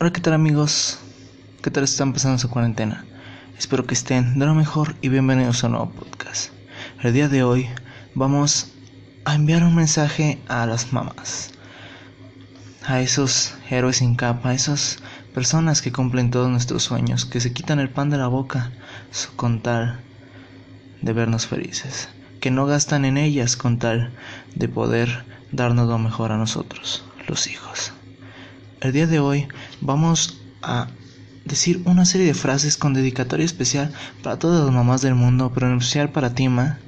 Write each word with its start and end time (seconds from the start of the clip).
Hola, 0.00 0.12
¿qué 0.12 0.20
tal 0.20 0.34
amigos? 0.34 1.00
¿Qué 1.60 1.72
tal 1.72 1.82
están 1.82 2.12
pasando 2.12 2.38
su 2.38 2.48
cuarentena? 2.48 3.04
Espero 3.58 3.84
que 3.84 3.94
estén 3.94 4.38
de 4.38 4.46
lo 4.46 4.54
mejor 4.54 4.94
y 5.00 5.08
bienvenidos 5.08 5.64
a 5.64 5.66
un 5.66 5.72
nuevo 5.72 5.90
podcast. 5.90 6.52
El 7.02 7.14
día 7.14 7.28
de 7.28 7.42
hoy 7.42 7.68
vamos 8.14 8.74
a 9.24 9.34
enviar 9.34 9.64
un 9.64 9.74
mensaje 9.74 10.40
a 10.46 10.66
las 10.66 10.92
mamás, 10.92 11.50
a 12.86 13.00
esos 13.00 13.56
héroes 13.70 13.96
sin 13.96 14.14
capa, 14.14 14.50
a 14.50 14.54
esas 14.54 15.00
personas 15.34 15.82
que 15.82 15.90
cumplen 15.90 16.30
todos 16.30 16.48
nuestros 16.48 16.84
sueños, 16.84 17.24
que 17.24 17.40
se 17.40 17.52
quitan 17.52 17.80
el 17.80 17.90
pan 17.90 18.08
de 18.08 18.18
la 18.18 18.28
boca 18.28 18.70
con 19.34 19.62
tal 19.62 19.98
de 21.02 21.12
vernos 21.12 21.48
felices, 21.48 22.08
que 22.38 22.52
no 22.52 22.66
gastan 22.66 23.04
en 23.04 23.16
ellas 23.16 23.56
con 23.56 23.80
tal 23.80 24.12
de 24.54 24.68
poder 24.68 25.24
darnos 25.50 25.88
lo 25.88 25.98
mejor 25.98 26.30
a 26.30 26.38
nosotros, 26.38 27.04
los 27.26 27.48
hijos. 27.48 27.94
El 28.80 28.92
día 28.92 29.08
de 29.08 29.18
hoy 29.18 29.48
vamos 29.80 30.40
a 30.62 30.86
decir 31.44 31.82
una 31.84 32.04
serie 32.04 32.28
de 32.28 32.34
frases 32.34 32.76
con 32.76 32.94
dedicatoria 32.94 33.44
especial 33.44 33.92
para 34.22 34.38
todas 34.38 34.64
las 34.64 34.72
mamás 34.72 35.02
del 35.02 35.16
mundo, 35.16 35.52
especial 35.52 36.10
para 36.10 36.32
ti, 36.32 36.48
ma, 36.48 36.78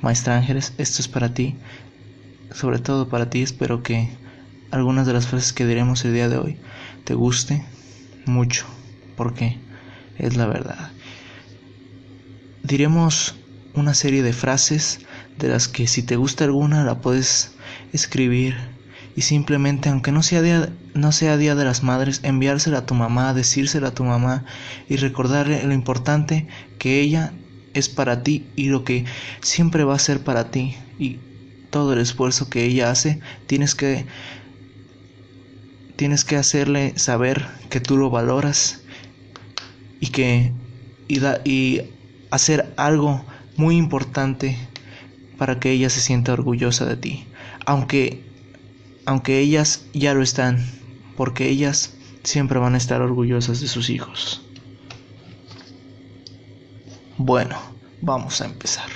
maestra 0.00 0.36
Ángeles, 0.36 0.74
esto 0.78 1.02
es 1.02 1.08
para 1.08 1.34
ti, 1.34 1.56
sobre 2.52 2.78
todo 2.78 3.08
para 3.08 3.30
ti, 3.30 3.42
espero 3.42 3.82
que 3.82 4.10
algunas 4.70 5.08
de 5.08 5.12
las 5.12 5.26
frases 5.26 5.52
que 5.52 5.66
diremos 5.66 6.04
el 6.04 6.14
día 6.14 6.28
de 6.28 6.38
hoy 6.38 6.56
te 7.02 7.14
guste 7.14 7.64
mucho, 8.26 8.66
porque 9.16 9.58
es 10.18 10.36
la 10.36 10.46
verdad. 10.46 10.92
Diremos 12.62 13.34
una 13.74 13.94
serie 13.94 14.22
de 14.22 14.32
frases 14.32 15.00
de 15.36 15.48
las 15.48 15.66
que 15.66 15.88
si 15.88 16.04
te 16.04 16.14
gusta 16.14 16.44
alguna 16.44 16.84
la 16.84 17.00
puedes 17.00 17.56
escribir 17.92 18.54
y 19.14 19.22
simplemente, 19.22 19.88
aunque 19.88 20.12
no 20.12 20.22
sea, 20.22 20.42
día, 20.42 20.72
no 20.94 21.12
sea 21.12 21.36
Día 21.36 21.54
de 21.54 21.64
las 21.64 21.82
Madres, 21.82 22.20
enviársela 22.22 22.78
a 22.78 22.86
tu 22.86 22.94
mamá, 22.94 23.34
decírsela 23.34 23.88
a 23.88 23.94
tu 23.94 24.04
mamá 24.04 24.44
y 24.88 24.96
recordarle 24.96 25.64
lo 25.64 25.74
importante 25.74 26.48
que 26.78 27.00
ella 27.00 27.34
es 27.72 27.88
para 27.88 28.22
ti 28.22 28.52
y 28.56 28.68
lo 28.68 28.84
que 28.84 29.04
siempre 29.42 29.84
va 29.84 29.94
a 29.94 29.98
ser 29.98 30.24
para 30.24 30.50
ti 30.50 30.76
y 30.98 31.20
todo 31.70 31.92
el 31.92 32.00
esfuerzo 32.00 32.50
que 32.50 32.64
ella 32.64 32.90
hace, 32.90 33.20
tienes 33.46 33.74
que 33.74 34.06
tienes 35.96 36.24
que 36.24 36.36
hacerle 36.36 36.98
saber 36.98 37.46
que 37.68 37.80
tú 37.80 37.96
lo 37.96 38.10
valoras 38.10 38.84
y 40.00 40.08
que 40.08 40.52
y, 41.08 41.20
y 41.44 41.82
hacer 42.30 42.72
algo 42.76 43.26
muy 43.56 43.76
importante 43.76 44.56
para 45.36 45.60
que 45.60 45.70
ella 45.72 45.90
se 45.90 46.00
sienta 46.00 46.32
orgullosa 46.32 46.86
de 46.86 46.96
ti. 46.96 47.28
Aunque 47.66 48.29
aunque 49.06 49.38
ellas 49.38 49.84
ya 49.92 50.14
lo 50.14 50.22
están, 50.22 50.64
porque 51.16 51.48
ellas 51.48 51.94
siempre 52.22 52.58
van 52.58 52.74
a 52.74 52.78
estar 52.78 53.00
orgullosas 53.00 53.60
de 53.60 53.68
sus 53.68 53.90
hijos. 53.90 54.42
Bueno, 57.16 57.58
vamos 58.00 58.40
a 58.40 58.46
empezar. 58.46 58.88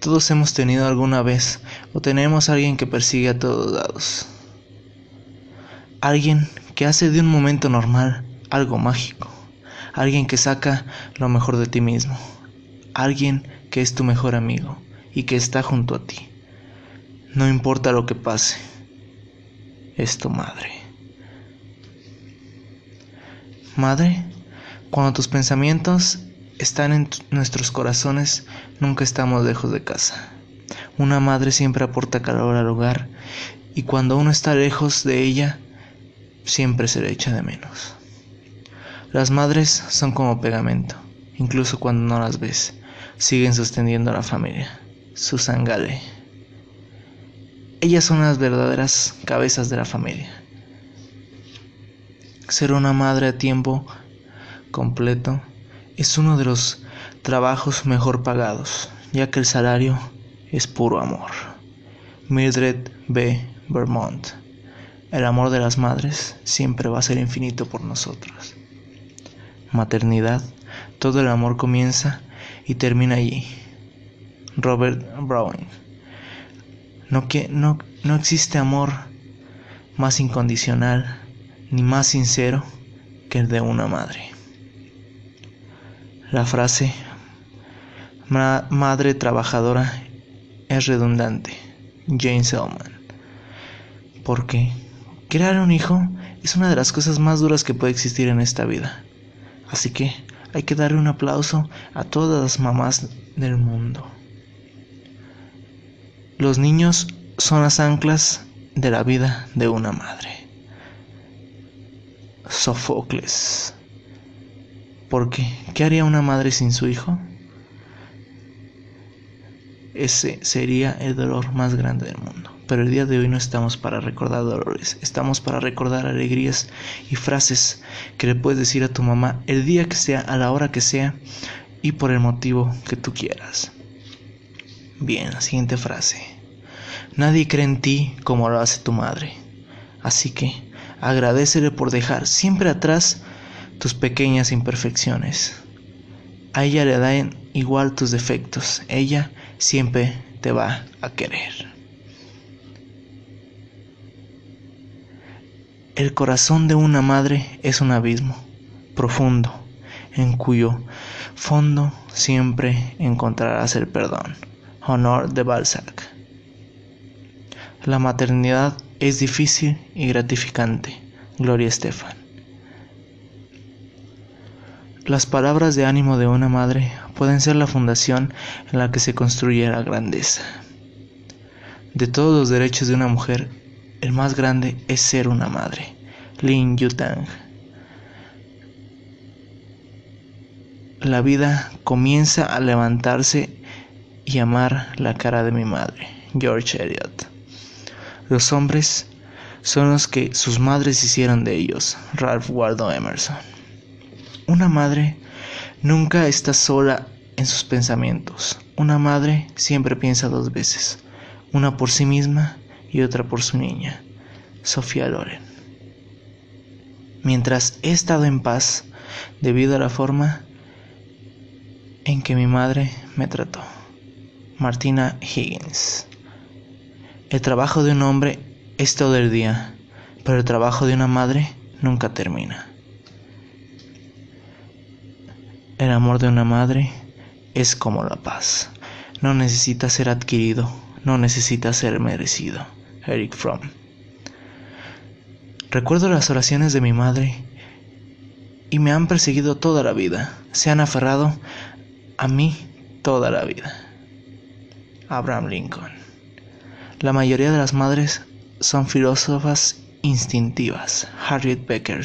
Todos 0.00 0.30
hemos 0.30 0.54
tenido 0.54 0.86
alguna 0.86 1.22
vez 1.22 1.60
o 1.92 2.00
tenemos 2.00 2.48
a 2.48 2.52
alguien 2.52 2.76
que 2.76 2.86
persigue 2.86 3.30
a 3.30 3.38
todos 3.38 3.72
lados. 3.72 4.28
Alguien 6.00 6.48
que 6.76 6.86
hace 6.86 7.10
de 7.10 7.20
un 7.20 7.26
momento 7.26 7.68
normal 7.68 8.24
algo 8.50 8.78
mágico. 8.78 9.28
Alguien 9.92 10.26
que 10.26 10.36
saca 10.36 10.86
lo 11.16 11.28
mejor 11.28 11.56
de 11.56 11.66
ti 11.66 11.80
mismo. 11.80 12.16
Alguien 12.94 13.48
que 13.70 13.82
es 13.82 13.94
tu 13.94 14.04
mejor 14.04 14.36
amigo 14.36 14.78
y 15.12 15.24
que 15.24 15.34
está 15.34 15.62
junto 15.62 15.96
a 15.96 16.06
ti. 16.06 16.28
No 17.38 17.48
importa 17.48 17.92
lo 17.92 18.04
que 18.04 18.16
pase, 18.16 18.56
es 19.96 20.18
tu 20.18 20.28
madre. 20.28 20.72
Madre, 23.76 24.24
cuando 24.90 25.12
tus 25.12 25.28
pensamientos 25.28 26.18
están 26.58 26.92
en 26.92 27.08
nuestros 27.30 27.70
corazones, 27.70 28.44
nunca 28.80 29.04
estamos 29.04 29.44
lejos 29.44 29.70
de 29.70 29.84
casa. 29.84 30.32
Una 30.98 31.20
madre 31.20 31.52
siempre 31.52 31.84
aporta 31.84 32.22
calor 32.22 32.56
al 32.56 32.66
hogar 32.66 33.08
y 33.72 33.84
cuando 33.84 34.16
uno 34.16 34.32
está 34.32 34.56
lejos 34.56 35.04
de 35.04 35.22
ella, 35.22 35.60
siempre 36.44 36.88
se 36.88 37.02
le 37.02 37.12
echa 37.12 37.32
de 37.32 37.42
menos. 37.42 37.94
Las 39.12 39.30
madres 39.30 39.70
son 39.70 40.10
como 40.10 40.40
pegamento, 40.40 40.96
incluso 41.36 41.78
cuando 41.78 42.02
no 42.02 42.18
las 42.18 42.40
ves, 42.40 42.74
siguen 43.16 43.54
sosteniendo 43.54 44.10
a 44.10 44.14
la 44.14 44.22
familia, 44.24 44.80
su 45.14 45.38
sangale. 45.38 46.17
Ellas 47.80 48.02
son 48.02 48.20
las 48.20 48.38
verdaderas 48.38 49.14
cabezas 49.24 49.68
de 49.70 49.76
la 49.76 49.84
familia. 49.84 50.28
Ser 52.48 52.72
una 52.72 52.92
madre 52.92 53.28
a 53.28 53.38
tiempo 53.38 53.86
completo 54.72 55.40
es 55.96 56.18
uno 56.18 56.36
de 56.36 56.44
los 56.44 56.82
trabajos 57.22 57.86
mejor 57.86 58.24
pagados, 58.24 58.90
ya 59.12 59.30
que 59.30 59.38
el 59.38 59.46
salario 59.46 59.96
es 60.50 60.66
puro 60.66 61.00
amor. 61.00 61.30
Mildred 62.28 62.88
B. 63.06 63.46
Vermont. 63.68 64.26
El 65.12 65.24
amor 65.24 65.50
de 65.50 65.60
las 65.60 65.78
madres 65.78 66.34
siempre 66.42 66.88
va 66.88 66.98
a 66.98 67.02
ser 67.02 67.16
infinito 67.16 67.66
por 67.66 67.82
nosotros. 67.82 68.56
Maternidad, 69.70 70.42
todo 70.98 71.20
el 71.20 71.28
amor 71.28 71.56
comienza 71.56 72.22
y 72.66 72.74
termina 72.74 73.14
allí. 73.14 73.46
Robert 74.56 75.00
Browning. 75.20 75.87
No, 77.10 77.28
que, 77.28 77.48
no, 77.48 77.78
no 78.04 78.14
existe 78.14 78.58
amor 78.58 78.92
más 79.96 80.20
incondicional 80.20 81.20
ni 81.70 81.82
más 81.82 82.06
sincero 82.06 82.64
que 83.30 83.38
el 83.38 83.48
de 83.48 83.60
una 83.60 83.86
madre. 83.86 84.30
La 86.30 86.44
frase 86.44 86.92
madre 88.28 89.14
trabajadora 89.14 90.02
es 90.68 90.86
redundante. 90.86 91.56
James 92.06 92.48
Selman. 92.48 93.00
Porque 94.24 94.72
crear 95.28 95.58
un 95.58 95.70
hijo 95.70 96.06
es 96.42 96.56
una 96.56 96.68
de 96.68 96.76
las 96.76 96.92
cosas 96.92 97.18
más 97.18 97.40
duras 97.40 97.64
que 97.64 97.74
puede 97.74 97.92
existir 97.92 98.28
en 98.28 98.40
esta 98.40 98.64
vida. 98.64 99.04
Así 99.70 99.90
que 99.90 100.12
hay 100.54 100.62
que 100.62 100.74
darle 100.74 100.98
un 100.98 101.06
aplauso 101.06 101.68
a 101.94 102.04
todas 102.04 102.42
las 102.42 102.60
mamás 102.60 103.08
del 103.36 103.56
mundo. 103.56 104.10
Los 106.38 106.56
niños 106.56 107.08
son 107.36 107.62
las 107.62 107.80
anclas 107.80 108.42
de 108.76 108.92
la 108.92 109.02
vida 109.02 109.48
de 109.56 109.66
una 109.66 109.90
madre. 109.90 110.46
Sofocles. 112.48 113.74
Porque, 115.10 115.44
¿qué 115.74 115.82
haría 115.82 116.04
una 116.04 116.22
madre 116.22 116.52
sin 116.52 116.70
su 116.70 116.86
hijo? 116.86 117.18
Ese 119.94 120.38
sería 120.42 120.92
el 121.00 121.16
dolor 121.16 121.52
más 121.54 121.74
grande 121.74 122.06
del 122.06 122.18
mundo. 122.18 122.56
Pero 122.68 122.82
el 122.82 122.90
día 122.92 123.04
de 123.04 123.18
hoy 123.18 123.26
no 123.26 123.36
estamos 123.36 123.76
para 123.76 123.98
recordar 123.98 124.44
dolores, 124.44 124.96
estamos 125.00 125.40
para 125.40 125.58
recordar 125.58 126.06
alegrías 126.06 126.68
y 127.10 127.16
frases 127.16 127.82
que 128.16 128.28
le 128.28 128.36
puedes 128.36 128.60
decir 128.60 128.84
a 128.84 128.92
tu 128.92 129.02
mamá 129.02 129.42
el 129.48 129.64
día 129.64 129.86
que 129.86 129.96
sea, 129.96 130.20
a 130.20 130.36
la 130.36 130.52
hora 130.52 130.70
que 130.70 130.82
sea 130.82 131.16
y 131.82 131.92
por 131.92 132.12
el 132.12 132.20
motivo 132.20 132.72
que 132.88 132.94
tú 132.94 133.12
quieras. 133.12 133.72
Bien, 135.00 135.30
la 135.30 135.40
siguiente 135.40 135.76
frase. 135.76 136.27
Nadie 137.16 137.48
cree 137.48 137.64
en 137.64 137.80
ti 137.80 138.16
como 138.24 138.48
lo 138.48 138.60
hace 138.60 138.80
tu 138.80 138.92
madre. 138.92 139.32
Así 140.02 140.30
que 140.30 140.52
agradecele 141.00 141.70
por 141.70 141.90
dejar 141.90 142.26
siempre 142.26 142.70
atrás 142.70 143.22
tus 143.78 143.94
pequeñas 143.94 144.52
imperfecciones. 144.52 145.56
A 146.52 146.64
ella 146.64 146.84
le 146.84 146.98
dan 146.98 147.36
igual 147.52 147.94
tus 147.94 148.10
defectos. 148.10 148.82
Ella 148.88 149.30
siempre 149.58 150.16
te 150.40 150.52
va 150.52 150.84
a 151.00 151.10
querer. 151.10 151.68
El 155.94 156.14
corazón 156.14 156.68
de 156.68 156.76
una 156.76 157.02
madre 157.02 157.58
es 157.62 157.80
un 157.80 157.90
abismo 157.90 158.36
profundo 158.94 159.52
en 160.14 160.36
cuyo 160.36 160.80
fondo 161.34 161.92
siempre 162.12 162.94
encontrarás 162.98 163.76
el 163.76 163.88
perdón. 163.88 164.36
Honor 164.80 165.32
de 165.32 165.42
Balzac. 165.42 166.17
La 167.88 167.98
maternidad 167.98 168.76
es 169.00 169.18
difícil 169.18 169.78
y 169.94 170.08
gratificante. 170.08 170.94
Gloria 171.38 171.68
Estefan. 171.68 172.12
Las 175.06 175.24
palabras 175.24 175.74
de 175.74 175.86
ánimo 175.86 176.18
de 176.18 176.26
una 176.26 176.50
madre 176.50 176.92
pueden 177.14 177.40
ser 177.40 177.56
la 177.56 177.66
fundación 177.66 178.34
en 178.70 178.78
la 178.78 178.90
que 178.90 179.00
se 179.00 179.14
construye 179.14 179.70
la 179.70 179.82
grandeza. 179.82 180.42
De 181.94 182.06
todos 182.06 182.38
los 182.38 182.50
derechos 182.50 182.88
de 182.88 182.94
una 182.94 183.08
mujer, 183.08 183.48
el 184.02 184.12
más 184.12 184.36
grande 184.36 184.76
es 184.86 185.00
ser 185.00 185.26
una 185.26 185.48
madre. 185.48 185.96
Lin 186.42 186.76
Yutang. 186.76 187.24
La 191.00 191.22
vida 191.22 191.72
comienza 191.84 192.44
a 192.44 192.60
levantarse 192.60 193.48
y 194.26 194.40
amar 194.40 194.88
la 194.98 195.14
cara 195.14 195.42
de 195.42 195.52
mi 195.52 195.64
madre, 195.64 196.06
George 196.38 196.82
Eliot. 196.82 197.37
Los 198.28 198.52
hombres 198.52 199.06
son 199.62 199.90
los 199.90 200.06
que 200.06 200.34
sus 200.34 200.58
madres 200.58 201.02
hicieron 201.02 201.44
de 201.44 201.56
ellos. 201.56 201.96
Ralph 202.14 202.50
Waldo 202.50 202.90
Emerson. 202.90 203.36
Una 204.46 204.68
madre 204.68 205.16
nunca 205.82 206.26
está 206.26 206.52
sola 206.52 207.06
en 207.36 207.46
sus 207.46 207.64
pensamientos. 207.64 208.58
Una 208.76 208.98
madre 208.98 209.46
siempre 209.54 209.96
piensa 209.96 210.28
dos 210.28 210.52
veces, 210.52 210.98
una 211.52 211.76
por 211.76 211.90
sí 211.90 212.04
misma 212.04 212.58
y 212.90 213.00
otra 213.02 213.24
por 213.24 213.42
su 213.42 213.58
niña. 213.58 214.02
Sofía 214.62 215.08
Loren. 215.08 215.42
Mientras 217.22 217.78
he 217.82 217.92
estado 217.92 218.24
en 218.24 218.40
paz 218.40 218.84
debido 219.40 219.76
a 219.76 219.78
la 219.78 219.88
forma 219.88 220.42
en 222.04 222.22
que 222.22 222.34
mi 222.34 222.46
madre 222.46 222.90
me 223.16 223.26
trató. 223.26 223.60
Martina 224.58 225.18
Higgins. 225.20 226.06
El 227.30 227.42
trabajo 227.42 227.82
de 227.84 227.92
un 227.92 228.00
hombre 228.00 228.38
es 228.78 228.94
todo 228.94 229.14
el 229.16 229.30
día, 229.30 229.74
pero 230.24 230.38
el 230.38 230.44
trabajo 230.46 230.86
de 230.86 230.94
una 230.94 231.08
madre 231.08 231.52
nunca 231.82 232.14
termina. 232.14 232.66
El 235.76 235.90
amor 235.90 236.18
de 236.20 236.28
una 236.28 236.44
madre 236.44 236.90
es 237.52 237.76
como 237.76 238.02
la 238.02 238.16
paz. 238.16 238.70
No 239.20 239.34
necesita 239.34 239.90
ser 239.90 240.08
adquirido, 240.08 240.72
no 241.04 241.18
necesita 241.18 241.74
ser 241.74 242.00
merecido. 242.00 242.66
Eric 243.06 243.34
Fromm. 243.34 243.60
Recuerdo 245.70 246.08
las 246.08 246.30
oraciones 246.30 246.72
de 246.72 246.80
mi 246.80 246.94
madre 246.94 247.44
y 248.70 248.78
me 248.78 248.90
han 248.90 249.06
perseguido 249.06 249.58
toda 249.58 249.82
la 249.82 249.92
vida. 249.92 250.32
Se 250.52 250.70
han 250.70 250.80
aferrado 250.80 251.38
a 252.16 252.26
mí 252.26 252.56
toda 253.02 253.30
la 253.30 253.44
vida. 253.44 253.70
Abraham 255.10 255.48
Lincoln. 255.48 256.07
La 257.00 257.12
mayoría 257.12 257.52
de 257.52 257.58
las 257.58 257.74
madres 257.74 258.22
son 258.58 258.88
filósofas 258.88 259.76
instintivas. 260.02 261.06
Harriet 261.28 261.64
Becker. 261.64 262.04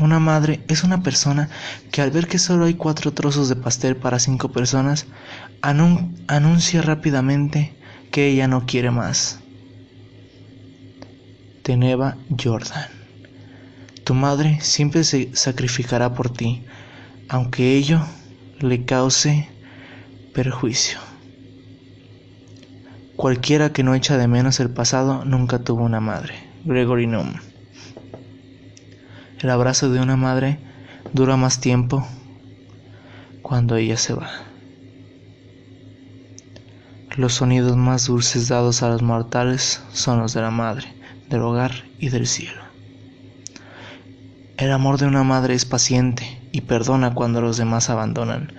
Una 0.00 0.18
madre 0.18 0.64
es 0.68 0.84
una 0.84 1.02
persona 1.02 1.50
que 1.92 2.00
al 2.00 2.10
ver 2.10 2.28
que 2.28 2.38
solo 2.38 2.64
hay 2.64 2.74
cuatro 2.74 3.12
trozos 3.12 3.50
de 3.50 3.56
pastel 3.56 3.96
para 3.96 4.18
cinco 4.18 4.52
personas, 4.52 5.06
anuncia 5.60 6.80
rápidamente 6.80 7.74
que 8.10 8.28
ella 8.28 8.48
no 8.48 8.64
quiere 8.64 8.90
más. 8.90 9.40
Teneva 11.62 12.16
Jordan. 12.42 12.86
Tu 14.04 14.14
madre 14.14 14.60
siempre 14.62 15.04
se 15.04 15.28
sacrificará 15.34 16.14
por 16.14 16.32
ti, 16.32 16.64
aunque 17.28 17.76
ello 17.76 18.00
le 18.60 18.86
cause 18.86 19.46
perjuicio. 20.32 21.07
Cualquiera 23.18 23.72
que 23.72 23.82
no 23.82 23.96
echa 23.96 24.16
de 24.16 24.28
menos 24.28 24.60
el 24.60 24.70
pasado 24.70 25.24
nunca 25.24 25.58
tuvo 25.58 25.82
una 25.82 25.98
madre. 25.98 26.34
Gregory 26.64 27.08
Num. 27.08 27.34
El 29.40 29.50
abrazo 29.50 29.90
de 29.90 29.98
una 29.98 30.16
madre 30.16 30.60
dura 31.12 31.36
más 31.36 31.60
tiempo 31.60 32.06
cuando 33.42 33.74
ella 33.74 33.96
se 33.96 34.14
va. 34.14 34.30
Los 37.16 37.34
sonidos 37.34 37.76
más 37.76 38.06
dulces 38.06 38.46
dados 38.46 38.84
a 38.84 38.88
los 38.88 39.02
mortales 39.02 39.82
son 39.92 40.20
los 40.20 40.32
de 40.32 40.42
la 40.42 40.52
madre, 40.52 40.86
del 41.28 41.42
hogar 41.42 41.72
y 41.98 42.10
del 42.10 42.28
cielo. 42.28 42.62
El 44.58 44.70
amor 44.70 44.96
de 44.96 45.06
una 45.06 45.24
madre 45.24 45.54
es 45.54 45.64
paciente 45.64 46.40
y 46.52 46.60
perdona 46.60 47.14
cuando 47.14 47.40
los 47.40 47.56
demás 47.56 47.90
abandonan. 47.90 48.52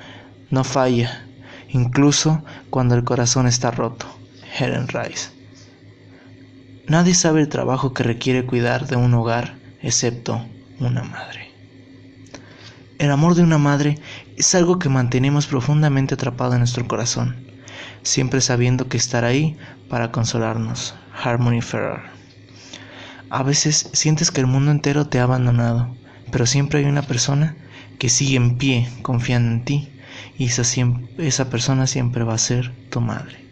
No 0.50 0.66
falla, 0.66 1.26
incluso 1.70 2.44
cuando 2.70 2.96
el 2.96 3.06
corazón 3.06 3.48
está 3.48 3.72
roto. 3.72 4.19
Helen 4.60 4.90
Rice. 4.90 5.30
Nadie 6.86 7.14
sabe 7.14 7.40
el 7.40 7.48
trabajo 7.48 7.94
que 7.94 8.04
requiere 8.04 8.46
cuidar 8.46 8.88
de 8.88 8.98
un 8.98 9.14
hogar 9.14 9.58
excepto 9.82 10.46
una 10.80 11.02
madre. 11.04 11.50
El 12.98 13.12
amor 13.12 13.36
de 13.36 13.44
una 13.44 13.58
madre 13.58 13.98
es 14.36 14.54
algo 14.56 14.78
que 14.78 14.90
mantenemos 14.90 15.48
profundamente 15.48 16.16
atrapado 16.16 16.54
en 16.54 16.60
nuestro 16.60 16.86
corazón, 16.90 17.48
siempre 18.04 18.42
sabiendo 18.42 18.90
que 18.90 18.98
estará 18.98 19.30
ahí 19.30 19.58
para 19.88 20.12
consolarnos. 20.12 20.94
Harmony 21.24 21.62
Ferrer. 21.62 22.02
A 23.30 23.44
veces 23.44 23.90
sientes 23.94 24.30
que 24.32 24.42
el 24.42 24.48
mundo 24.48 24.72
entero 24.72 25.08
te 25.08 25.20
ha 25.20 25.24
abandonado, 25.24 25.96
pero 26.32 26.46
siempre 26.46 26.80
hay 26.80 26.86
una 26.86 27.04
persona 27.04 27.56
que 27.98 28.10
sigue 28.10 28.36
en 28.36 28.58
pie 28.58 28.90
confiando 29.04 29.52
en 29.52 29.64
ti 29.64 29.94
y 30.38 30.46
esa, 30.46 30.64
esa 31.18 31.50
persona 31.50 31.88
siempre 31.88 32.24
va 32.26 32.34
a 32.34 32.40
ser 32.40 32.74
tu 32.90 33.00
madre. 33.00 33.49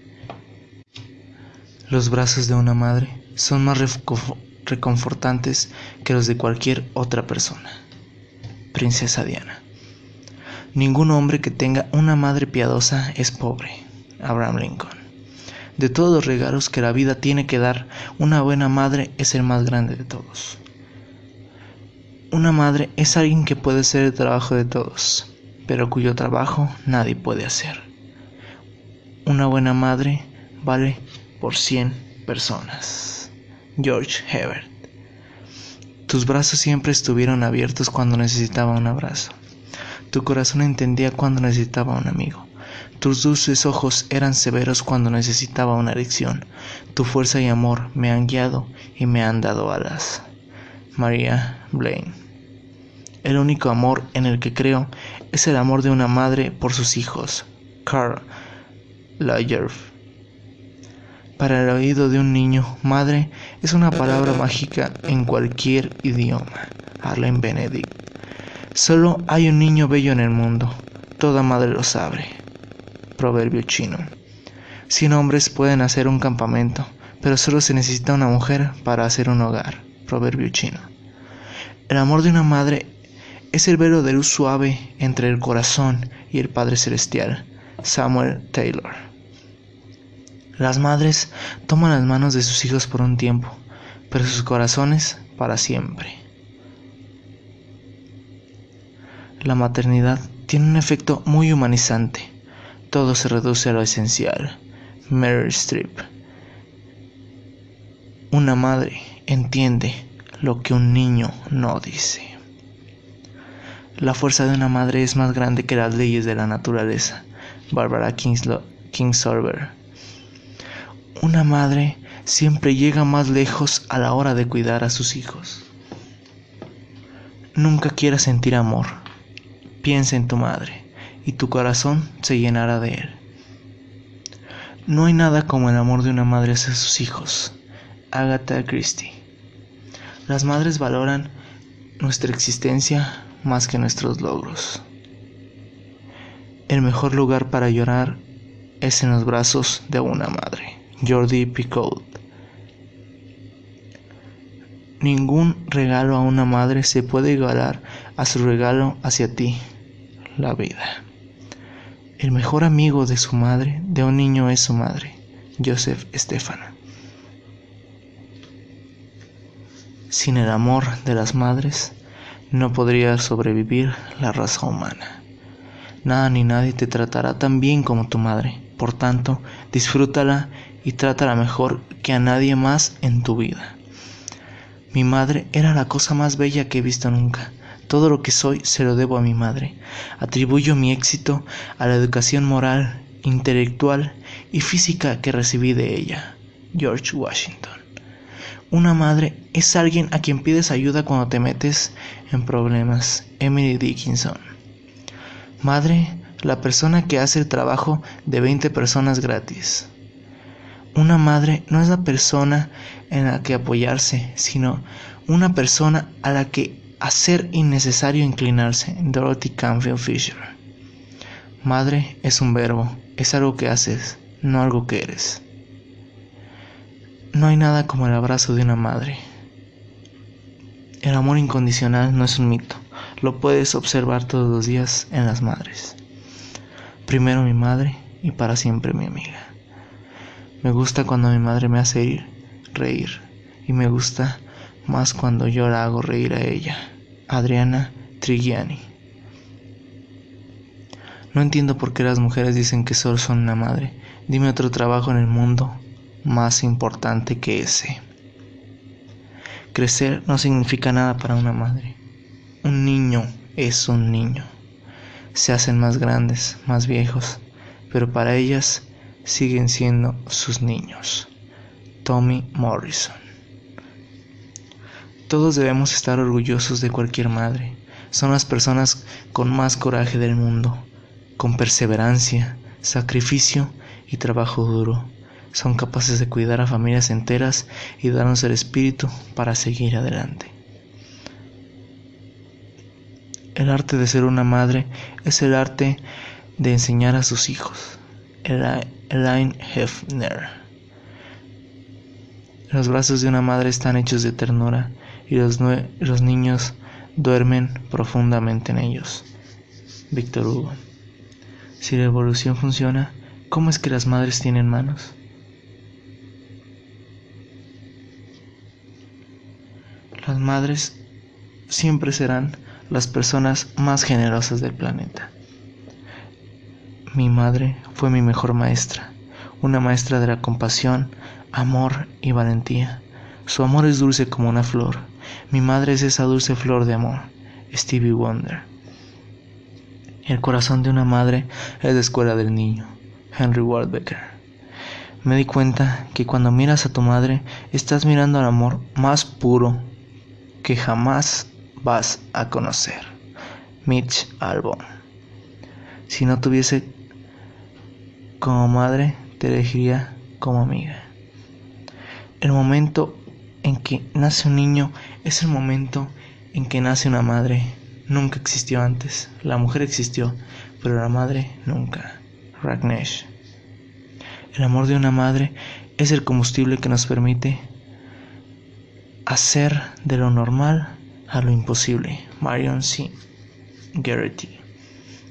Los 1.89 2.09
brazos 2.09 2.49
de 2.49 2.53
una 2.53 2.73
madre 2.73 3.07
son 3.35 3.63
más 3.63 3.77
reconfortantes 4.65 5.71
que 6.03 6.11
los 6.11 6.27
de 6.27 6.35
cualquier 6.35 6.83
otra 6.93 7.25
persona. 7.27 7.69
Princesa 8.73 9.23
Diana. 9.23 9.61
Ningún 10.73 11.11
hombre 11.11 11.39
que 11.39 11.49
tenga 11.49 11.87
una 11.93 12.17
madre 12.17 12.45
piadosa 12.45 13.11
es 13.15 13.31
pobre. 13.31 13.71
Abraham 14.21 14.57
Lincoln. 14.57 14.97
De 15.77 15.87
todos 15.87 16.13
los 16.13 16.25
regalos 16.25 16.69
que 16.69 16.81
la 16.81 16.91
vida 16.91 17.21
tiene 17.21 17.45
que 17.45 17.57
dar, 17.57 17.87
una 18.19 18.41
buena 18.41 18.67
madre 18.67 19.11
es 19.17 19.33
el 19.33 19.43
más 19.43 19.63
grande 19.63 19.95
de 19.95 20.03
todos. 20.03 20.57
Una 22.33 22.51
madre 22.51 22.89
es 22.97 23.15
alguien 23.15 23.45
que 23.45 23.55
puede 23.55 23.79
hacer 23.79 24.03
el 24.03 24.13
trabajo 24.13 24.55
de 24.55 24.65
todos, 24.65 25.33
pero 25.67 25.89
cuyo 25.89 26.15
trabajo 26.15 26.69
nadie 26.85 27.15
puede 27.15 27.45
hacer. 27.45 27.79
Una 29.25 29.45
buena 29.45 29.73
madre 29.73 30.25
vale 30.63 30.97
por 31.39 31.55
100 31.55 32.23
personas. 32.25 33.31
George 33.81 34.23
Hebert. 34.31 34.67
Tus 36.07 36.25
brazos 36.25 36.59
siempre 36.59 36.91
estuvieron 36.91 37.43
abiertos 37.43 37.89
cuando 37.89 38.17
necesitaba 38.17 38.77
un 38.77 38.87
abrazo. 38.87 39.31
Tu 40.09 40.23
corazón 40.23 40.61
entendía 40.61 41.11
cuando 41.11 41.41
necesitaba 41.41 41.97
un 41.97 42.07
amigo. 42.07 42.47
Tus 42.99 43.23
dulces 43.23 43.65
ojos 43.65 44.07
eran 44.09 44.33
severos 44.33 44.81
cuando 44.81 45.09
necesitaba 45.09 45.75
una 45.75 45.93
lección. 45.93 46.45
Tu 46.93 47.03
fuerza 47.03 47.41
y 47.41 47.47
amor 47.47 47.91
me 47.93 48.09
han 48.09 48.25
guiado 48.25 48.67
y 48.95 49.05
me 49.05 49.23
han 49.23 49.41
dado 49.41 49.71
alas. 49.71 50.23
María 50.95 51.67
Blaine. 51.71 52.13
El 53.23 53.37
único 53.37 53.69
amor 53.69 54.03
en 54.13 54.25
el 54.25 54.39
que 54.39 54.53
creo 54.53 54.87
es 55.31 55.47
el 55.47 55.57
amor 55.57 55.83
de 55.83 55.89
una 55.89 56.07
madre 56.07 56.49
por 56.49 56.73
sus 56.73 56.97
hijos. 56.97 57.45
Carl 57.83 58.21
Lagerf. 59.19 59.96
Para 61.37 61.61
el 61.63 61.69
oído 61.69 62.09
de 62.09 62.19
un 62.19 62.33
niño, 62.33 62.77
madre 62.81 63.29
es 63.61 63.73
una 63.73 63.91
palabra 63.91 64.33
mágica 64.37 64.91
en 65.03 65.23
cualquier 65.23 65.95
idioma. 66.01 66.67
Arlen 67.01 67.41
Benedict. 67.41 67.93
Solo 68.73 69.23
hay 69.27 69.47
un 69.47 69.59
niño 69.59 69.87
bello 69.87 70.11
en 70.11 70.19
el 70.19 70.31
mundo. 70.31 70.73
Toda 71.19 71.43
madre 71.43 71.69
lo 71.69 71.83
sabe. 71.83 72.25
Proverbio 73.17 73.61
chino. 73.61 73.97
Cien 74.87 75.13
hombres 75.13 75.49
pueden 75.49 75.81
hacer 75.81 76.07
un 76.07 76.19
campamento, 76.19 76.87
pero 77.21 77.37
solo 77.37 77.61
se 77.61 77.73
necesita 77.73 78.13
una 78.13 78.27
mujer 78.27 78.71
para 78.83 79.05
hacer 79.05 79.29
un 79.29 79.41
hogar. 79.41 79.83
Proverbio 80.07 80.49
chino. 80.49 80.79
El 81.87 81.97
amor 81.97 82.23
de 82.23 82.31
una 82.31 82.43
madre 82.43 82.87
es 83.51 83.67
el 83.67 83.77
velo 83.77 84.01
de 84.01 84.13
luz 84.13 84.27
suave 84.27 84.77
entre 84.99 85.29
el 85.29 85.39
corazón 85.39 86.09
y 86.31 86.39
el 86.39 86.49
Padre 86.49 86.77
Celestial. 86.77 87.45
Samuel 87.83 88.47
Taylor. 88.51 89.06
Las 90.57 90.79
madres 90.79 91.31
toman 91.65 91.91
las 91.91 92.03
manos 92.03 92.33
de 92.33 92.41
sus 92.41 92.65
hijos 92.65 92.87
por 92.87 93.01
un 93.01 93.17
tiempo, 93.17 93.55
pero 94.09 94.25
sus 94.25 94.43
corazones 94.43 95.17
para 95.37 95.57
siempre. 95.57 96.15
La 99.41 99.55
maternidad 99.55 100.19
tiene 100.45 100.65
un 100.65 100.77
efecto 100.77 101.21
muy 101.25 101.51
humanizante 101.51 102.37
todo 102.89 103.15
se 103.15 103.27
reduce 103.27 103.69
a 103.69 103.73
lo 103.73 103.81
esencial. 103.81 104.57
Mary 105.09 105.49
Streep. 105.49 105.99
Una 108.31 108.55
madre 108.55 109.01
entiende 109.25 109.93
lo 110.41 110.61
que 110.61 110.73
un 110.73 110.93
niño 110.93 111.31
no 111.51 111.79
dice. 111.79 112.21
La 113.97 114.13
fuerza 114.13 114.45
de 114.45 114.55
una 114.55 114.69
madre 114.69 115.03
es 115.03 115.15
más 115.15 115.33
grande 115.33 115.65
que 115.65 115.75
las 115.75 115.95
leyes 115.95 116.23
de 116.25 116.35
la 116.35 116.47
naturaleza. 116.47 117.23
Barbara 117.71 118.15
Kingsolver. 118.15 119.69
Una 121.21 121.43
madre 121.43 121.97
siempre 122.25 122.75
llega 122.75 123.03
más 123.03 123.29
lejos 123.29 123.85
a 123.89 123.97
la 123.97 124.13
hora 124.13 124.35
de 124.35 124.47
cuidar 124.47 124.83
a 124.83 124.89
sus 124.89 125.15
hijos. 125.15 125.63
Nunca 127.55 127.89
quieras 127.89 128.21
sentir 128.21 128.53
amor. 128.53 128.85
Piensa 129.81 130.15
en 130.15 130.27
tu 130.27 130.37
madre 130.37 130.85
y 131.25 131.33
tu 131.33 131.49
corazón 131.49 132.07
se 132.21 132.39
llenará 132.39 132.79
de 132.79 132.93
él. 132.93 133.15
No 134.85 135.05
hay 135.05 135.13
nada 135.13 135.47
como 135.47 135.69
el 135.69 135.77
amor 135.77 136.03
de 136.03 136.11
una 136.11 136.23
madre 136.23 136.53
hacia 136.53 136.75
sus 136.75 137.01
hijos. 137.01 137.53
Agatha 138.11 138.63
Christie. 138.63 139.11
Las 140.27 140.43
madres 140.43 140.77
valoran 140.77 141.31
nuestra 141.99 142.31
existencia 142.31 143.23
más 143.43 143.67
que 143.67 143.79
nuestros 143.79 144.21
logros. 144.21 144.83
El 146.67 146.81
mejor 146.81 147.15
lugar 147.15 147.49
para 147.49 147.69
llorar 147.69 148.17
es 148.81 149.01
en 149.03 149.11
los 149.11 149.25
brazos 149.25 149.83
de 149.89 149.99
una 149.99 150.27
madre. 150.27 150.66
Jordi 151.05 151.45
Picoult. 151.45 152.03
Ningún 154.99 155.65
regalo 155.67 156.15
a 156.15 156.21
una 156.21 156.43
madre 156.43 156.81
se 156.81 157.03
puede 157.03 157.33
igualar 157.33 157.83
a 158.15 158.25
su 158.25 158.43
regalo 158.43 158.97
hacia 159.03 159.35
ti, 159.35 159.59
la 160.37 160.55
vida. 160.55 161.03
El 162.17 162.31
mejor 162.31 162.63
amigo 162.63 163.05
de 163.05 163.15
su 163.17 163.35
madre, 163.35 163.79
de 163.83 164.03
un 164.03 164.17
niño, 164.17 164.49
es 164.49 164.61
su 164.61 164.73
madre, 164.73 165.13
Joseph 165.63 166.05
Stefano. 166.15 166.65
Sin 170.09 170.37
el 170.37 170.49
amor 170.49 170.85
de 171.05 171.13
las 171.13 171.35
madres, 171.35 171.93
no 172.49 172.73
podría 172.73 173.19
sobrevivir 173.19 173.93
la 174.19 174.31
raza 174.31 174.65
humana. 174.65 175.21
Nada 176.03 176.31
ni 176.31 176.43
nadie 176.43 176.73
te 176.73 176.87
tratará 176.87 177.37
tan 177.37 177.59
bien 177.59 177.83
como 177.83 178.07
tu 178.07 178.17
madre. 178.17 178.63
Por 178.77 178.93
tanto, 178.93 179.41
disfrútala 179.71 180.49
y 180.87 180.93
trátala 180.93 181.35
mejor 181.35 181.81
que 182.01 182.13
a 182.13 182.19
nadie 182.19 182.55
más 182.55 182.95
en 183.01 183.21
tu 183.21 183.35
vida. 183.35 183.75
Mi 184.93 185.03
madre 185.03 185.45
era 185.51 185.73
la 185.73 185.89
cosa 185.89 186.13
más 186.13 186.37
bella 186.37 186.69
que 186.69 186.77
he 186.77 186.81
visto 186.81 187.11
nunca. 187.11 187.51
Todo 187.89 188.09
lo 188.09 188.21
que 188.21 188.31
soy 188.31 188.61
se 188.63 188.85
lo 188.85 188.95
debo 188.95 189.17
a 189.17 189.21
mi 189.21 189.33
madre. 189.33 189.77
Atribuyo 190.17 190.77
mi 190.77 190.93
éxito 190.93 191.43
a 191.77 191.87
la 191.87 191.95
educación 191.95 192.45
moral, 192.45 193.03
intelectual 193.23 194.13
y 194.53 194.61
física 194.61 195.19
que 195.19 195.33
recibí 195.33 195.73
de 195.73 195.93
ella. 195.93 196.37
George 196.73 197.17
Washington. 197.17 197.81
Una 198.71 198.93
madre 198.93 199.33
es 199.51 199.75
alguien 199.75 200.07
a 200.13 200.19
quien 200.19 200.41
pides 200.41 200.71
ayuda 200.71 201.03
cuando 201.03 201.27
te 201.27 201.41
metes 201.41 201.91
en 202.31 202.45
problemas. 202.45 203.25
Emily 203.41 203.77
Dickinson. 203.77 204.37
Madre, 205.61 206.17
la 206.43 206.61
persona 206.61 207.07
que 207.07 207.19
hace 207.19 207.39
el 207.39 207.49
trabajo 207.49 208.01
de 208.25 208.39
20 208.39 208.69
personas 208.69 209.19
gratis. 209.19 209.89
Una 210.97 211.19
madre 211.19 211.63
no 211.69 211.79
es 211.79 211.89
la 211.89 212.03
persona 212.03 212.71
en 213.11 213.25
la 213.25 213.43
que 213.43 213.53
apoyarse, 213.53 214.31
sino 214.33 214.81
una 215.27 215.53
persona 215.53 216.09
a 216.23 216.31
la 216.31 216.45
que 216.45 216.95
hacer 216.99 217.49
innecesario 217.51 218.25
inclinarse. 218.25 218.97
Dorothy 218.99 219.51
Canfield 219.51 219.99
Fisher. 219.99 220.35
Madre 221.63 222.17
es 222.23 222.41
un 222.41 222.55
verbo, 222.55 222.97
es 223.15 223.35
algo 223.35 223.55
que 223.55 223.67
haces, 223.67 224.17
no 224.41 224.63
algo 224.63 224.87
que 224.87 225.03
eres. 225.03 225.43
No 227.31 227.45
hay 227.45 227.57
nada 227.57 227.85
como 227.85 228.07
el 228.07 228.15
abrazo 228.15 228.55
de 228.55 228.63
una 228.63 228.75
madre. 228.75 229.19
El 231.03 231.13
amor 231.13 231.37
incondicional 231.37 232.17
no 232.17 232.25
es 232.25 232.39
un 232.39 232.49
mito, 232.49 232.75
lo 233.21 233.39
puedes 233.39 233.75
observar 233.75 234.23
todos 234.23 234.49
los 234.49 234.65
días 234.65 235.07
en 235.11 235.27
las 235.27 235.43
madres. 235.43 235.95
Primero 237.05 237.43
mi 237.43 237.53
madre 237.53 237.95
y 238.23 238.31
para 238.31 238.55
siempre 238.55 238.93
mi 238.93 239.05
amiga. 239.05 239.46
Me 240.63 240.71
gusta 240.71 241.03
cuando 241.03 241.29
mi 241.29 241.39
madre 241.39 241.69
me 241.69 241.79
hace 241.79 242.03
ir, 242.03 242.25
reír 242.73 243.21
y 243.67 243.73
me 243.73 243.87
gusta 243.87 244.39
más 244.87 245.13
cuando 245.13 245.47
yo 245.47 245.69
la 245.69 245.83
hago 245.83 246.01
reír 246.01 246.33
a 246.33 246.41
ella. 246.41 246.77
Adriana 247.27 247.91
Trigiani. 248.19 248.79
No 251.33 251.41
entiendo 251.41 251.77
por 251.77 251.93
qué 251.93 252.03
las 252.03 252.17
mujeres 252.17 252.55
dicen 252.55 252.85
que 252.85 252.95
solo 252.95 253.17
son 253.19 253.39
una 253.39 253.53
madre. 253.53 253.93
Dime 254.27 254.49
otro 254.49 254.71
trabajo 254.71 255.11
en 255.11 255.17
el 255.17 255.27
mundo 255.27 255.71
más 256.23 256.63
importante 256.63 257.39
que 257.39 257.59
ese. 257.59 258.01
Crecer 259.73 260.23
no 260.25 260.39
significa 260.39 260.91
nada 260.91 261.17
para 261.17 261.35
una 261.35 261.53
madre. 261.53 261.95
Un 262.63 262.83
niño 262.85 263.27
es 263.55 263.87
un 263.87 264.11
niño. 264.11 264.45
Se 265.33 265.53
hacen 265.53 265.79
más 265.79 265.99
grandes, 265.99 266.57
más 266.65 266.87
viejos, 266.87 267.39
pero 267.91 268.11
para 268.11 268.35
ellas 268.35 268.86
siguen 269.27 269.67
siendo 269.67 270.15
sus 270.27 270.61
niños. 270.61 271.27
Tommy 272.03 272.49
Morrison. 272.53 273.15
Todos 275.27 275.55
debemos 275.55 275.93
estar 275.93 276.19
orgullosos 276.19 276.79
de 276.79 276.89
cualquier 276.89 277.27
madre. 277.27 277.75
Son 278.09 278.31
las 278.31 278.45
personas 278.45 279.05
con 279.33 279.49
más 279.49 279.75
coraje 279.75 280.17
del 280.17 280.35
mundo, 280.35 280.77
con 281.35 281.57
perseverancia, 281.57 282.57
sacrificio 282.81 283.69
y 284.07 284.15
trabajo 284.15 284.63
duro. 284.63 285.03
Son 285.51 285.75
capaces 285.75 286.19
de 286.19 286.29
cuidar 286.29 286.61
a 286.61 286.67
familias 286.67 287.09
enteras 287.09 287.67
y 288.01 288.09
darnos 288.09 288.43
el 288.45 288.53
espíritu 288.53 289.09
para 289.35 289.55
seguir 289.55 289.97
adelante. 289.97 290.49
El 293.55 293.69
arte 293.69 293.97
de 293.97 294.07
ser 294.07 294.23
una 294.23 294.45
madre 294.45 294.87
es 295.25 295.41
el 295.41 295.53
arte 295.53 295.97
de 296.57 296.71
enseñar 296.71 297.15
a 297.15 297.23
sus 297.23 297.49
hijos. 297.49 297.99
Elaine 299.09 299.55
Hefner. 299.59 300.49
Los 302.71 302.89
brazos 302.89 303.21
de 303.21 303.29
una 303.29 303.41
madre 303.41 303.69
están 303.69 303.95
hechos 303.95 304.23
de 304.23 304.33
ternura 304.33 304.91
y 305.29 305.35
los, 305.35 305.59
los 305.99 306.21
niños 306.21 306.73
duermen 307.15 307.69
profundamente 307.89 308.73
en 308.73 308.79
ellos. 308.79 309.23
Víctor 310.11 310.47
Hugo. 310.47 310.73
Si 311.79 311.95
la 311.95 312.03
evolución 312.03 312.57
funciona, 312.57 313.13
¿cómo 313.49 313.69
es 313.69 313.79
que 313.79 313.89
las 313.89 314.07
madres 314.07 314.41
tienen 314.41 314.67
manos? 314.67 315.13
Las 320.27 320.37
madres 320.37 320.99
siempre 321.69 322.11
serán 322.11 322.57
las 322.89 323.07
personas 323.07 323.69
más 323.77 324.03
generosas 324.03 324.59
del 324.59 324.73
planeta. 324.73 325.31
Mi 327.17 327.29
madre 327.29 327.75
fue 327.95 328.11
mi 328.11 328.21
mejor 328.21 328.53
maestra, 328.53 329.09
una 329.63 329.79
maestra 329.79 330.19
de 330.19 330.27
la 330.27 330.39
compasión, 330.39 331.09
amor 331.51 332.07
y 332.21 332.31
valentía. 332.31 333.01
Su 333.47 333.63
amor 333.63 333.87
es 333.87 333.97
dulce 333.97 334.29
como 334.29 334.49
una 334.49 334.61
flor. 334.61 334.97
Mi 335.49 335.59
madre 335.59 335.93
es 335.93 336.03
esa 336.03 336.25
dulce 336.25 336.55
flor 336.55 336.85
de 336.85 336.93
amor. 336.93 337.21
Stevie 337.73 338.13
Wonder. 338.13 338.61
El 340.25 340.41
corazón 340.41 340.83
de 340.83 340.91
una 340.91 341.05
madre 341.05 341.47
es 341.81 341.91
la 341.91 341.99
escuela 341.99 342.35
del 342.35 342.53
niño. 342.53 342.87
Henry 343.35 343.61
Ward 343.61 343.89
Becker. 343.89 344.19
Me 345.23 345.37
di 345.37 345.45
cuenta 345.45 346.05
que 346.13 346.27
cuando 346.27 346.51
miras 346.51 346.85
a 346.85 346.93
tu 346.93 347.01
madre 347.01 347.41
estás 347.71 348.05
mirando 348.05 348.37
al 348.37 348.45
amor 348.45 348.79
más 348.93 349.25
puro 349.25 349.81
que 350.61 350.75
jamás 350.75 351.47
vas 351.81 352.19
a 352.33 352.51
conocer. 352.51 353.01
Mitch 353.87 354.27
Albom. 354.39 354.77
Si 356.07 356.23
no 356.23 356.39
tuviese 356.39 356.96
como 358.39 358.67
madre, 358.67 359.15
te 359.39 359.47
elegiría 359.47 360.13
como 360.39 360.61
amiga. 360.61 361.03
El 362.39 362.51
momento 362.51 363.17
en 363.63 363.77
que 363.77 364.03
nace 364.13 364.47
un 364.47 364.55
niño 364.55 364.91
es 365.23 365.41
el 365.41 365.49
momento 365.49 366.07
en 366.53 366.67
que 366.67 366.81
nace 366.81 367.07
una 367.07 367.21
madre. 367.21 367.63
Nunca 368.07 368.39
existió 368.39 368.81
antes. 368.81 369.29
La 369.41 369.57
mujer 369.57 369.81
existió, 369.81 370.33
pero 370.81 370.95
la 370.95 371.09
madre 371.09 371.51
nunca. 371.65 372.21
Ragnesh. 372.61 373.25
El 374.55 374.63
amor 374.63 374.87
de 374.87 374.95
una 374.95 375.11
madre 375.11 375.53
es 375.97 376.11
el 376.11 376.23
combustible 376.23 376.77
que 376.77 376.89
nos 376.89 377.05
permite 377.05 377.59
hacer 379.25 379.81
de 380.05 380.17
lo 380.17 380.29
normal 380.29 380.95
a 381.27 381.41
lo 381.41 381.51
imposible. 381.51 382.19
Marion 382.39 382.81
C. 382.81 383.11
Garrity. 383.93 384.59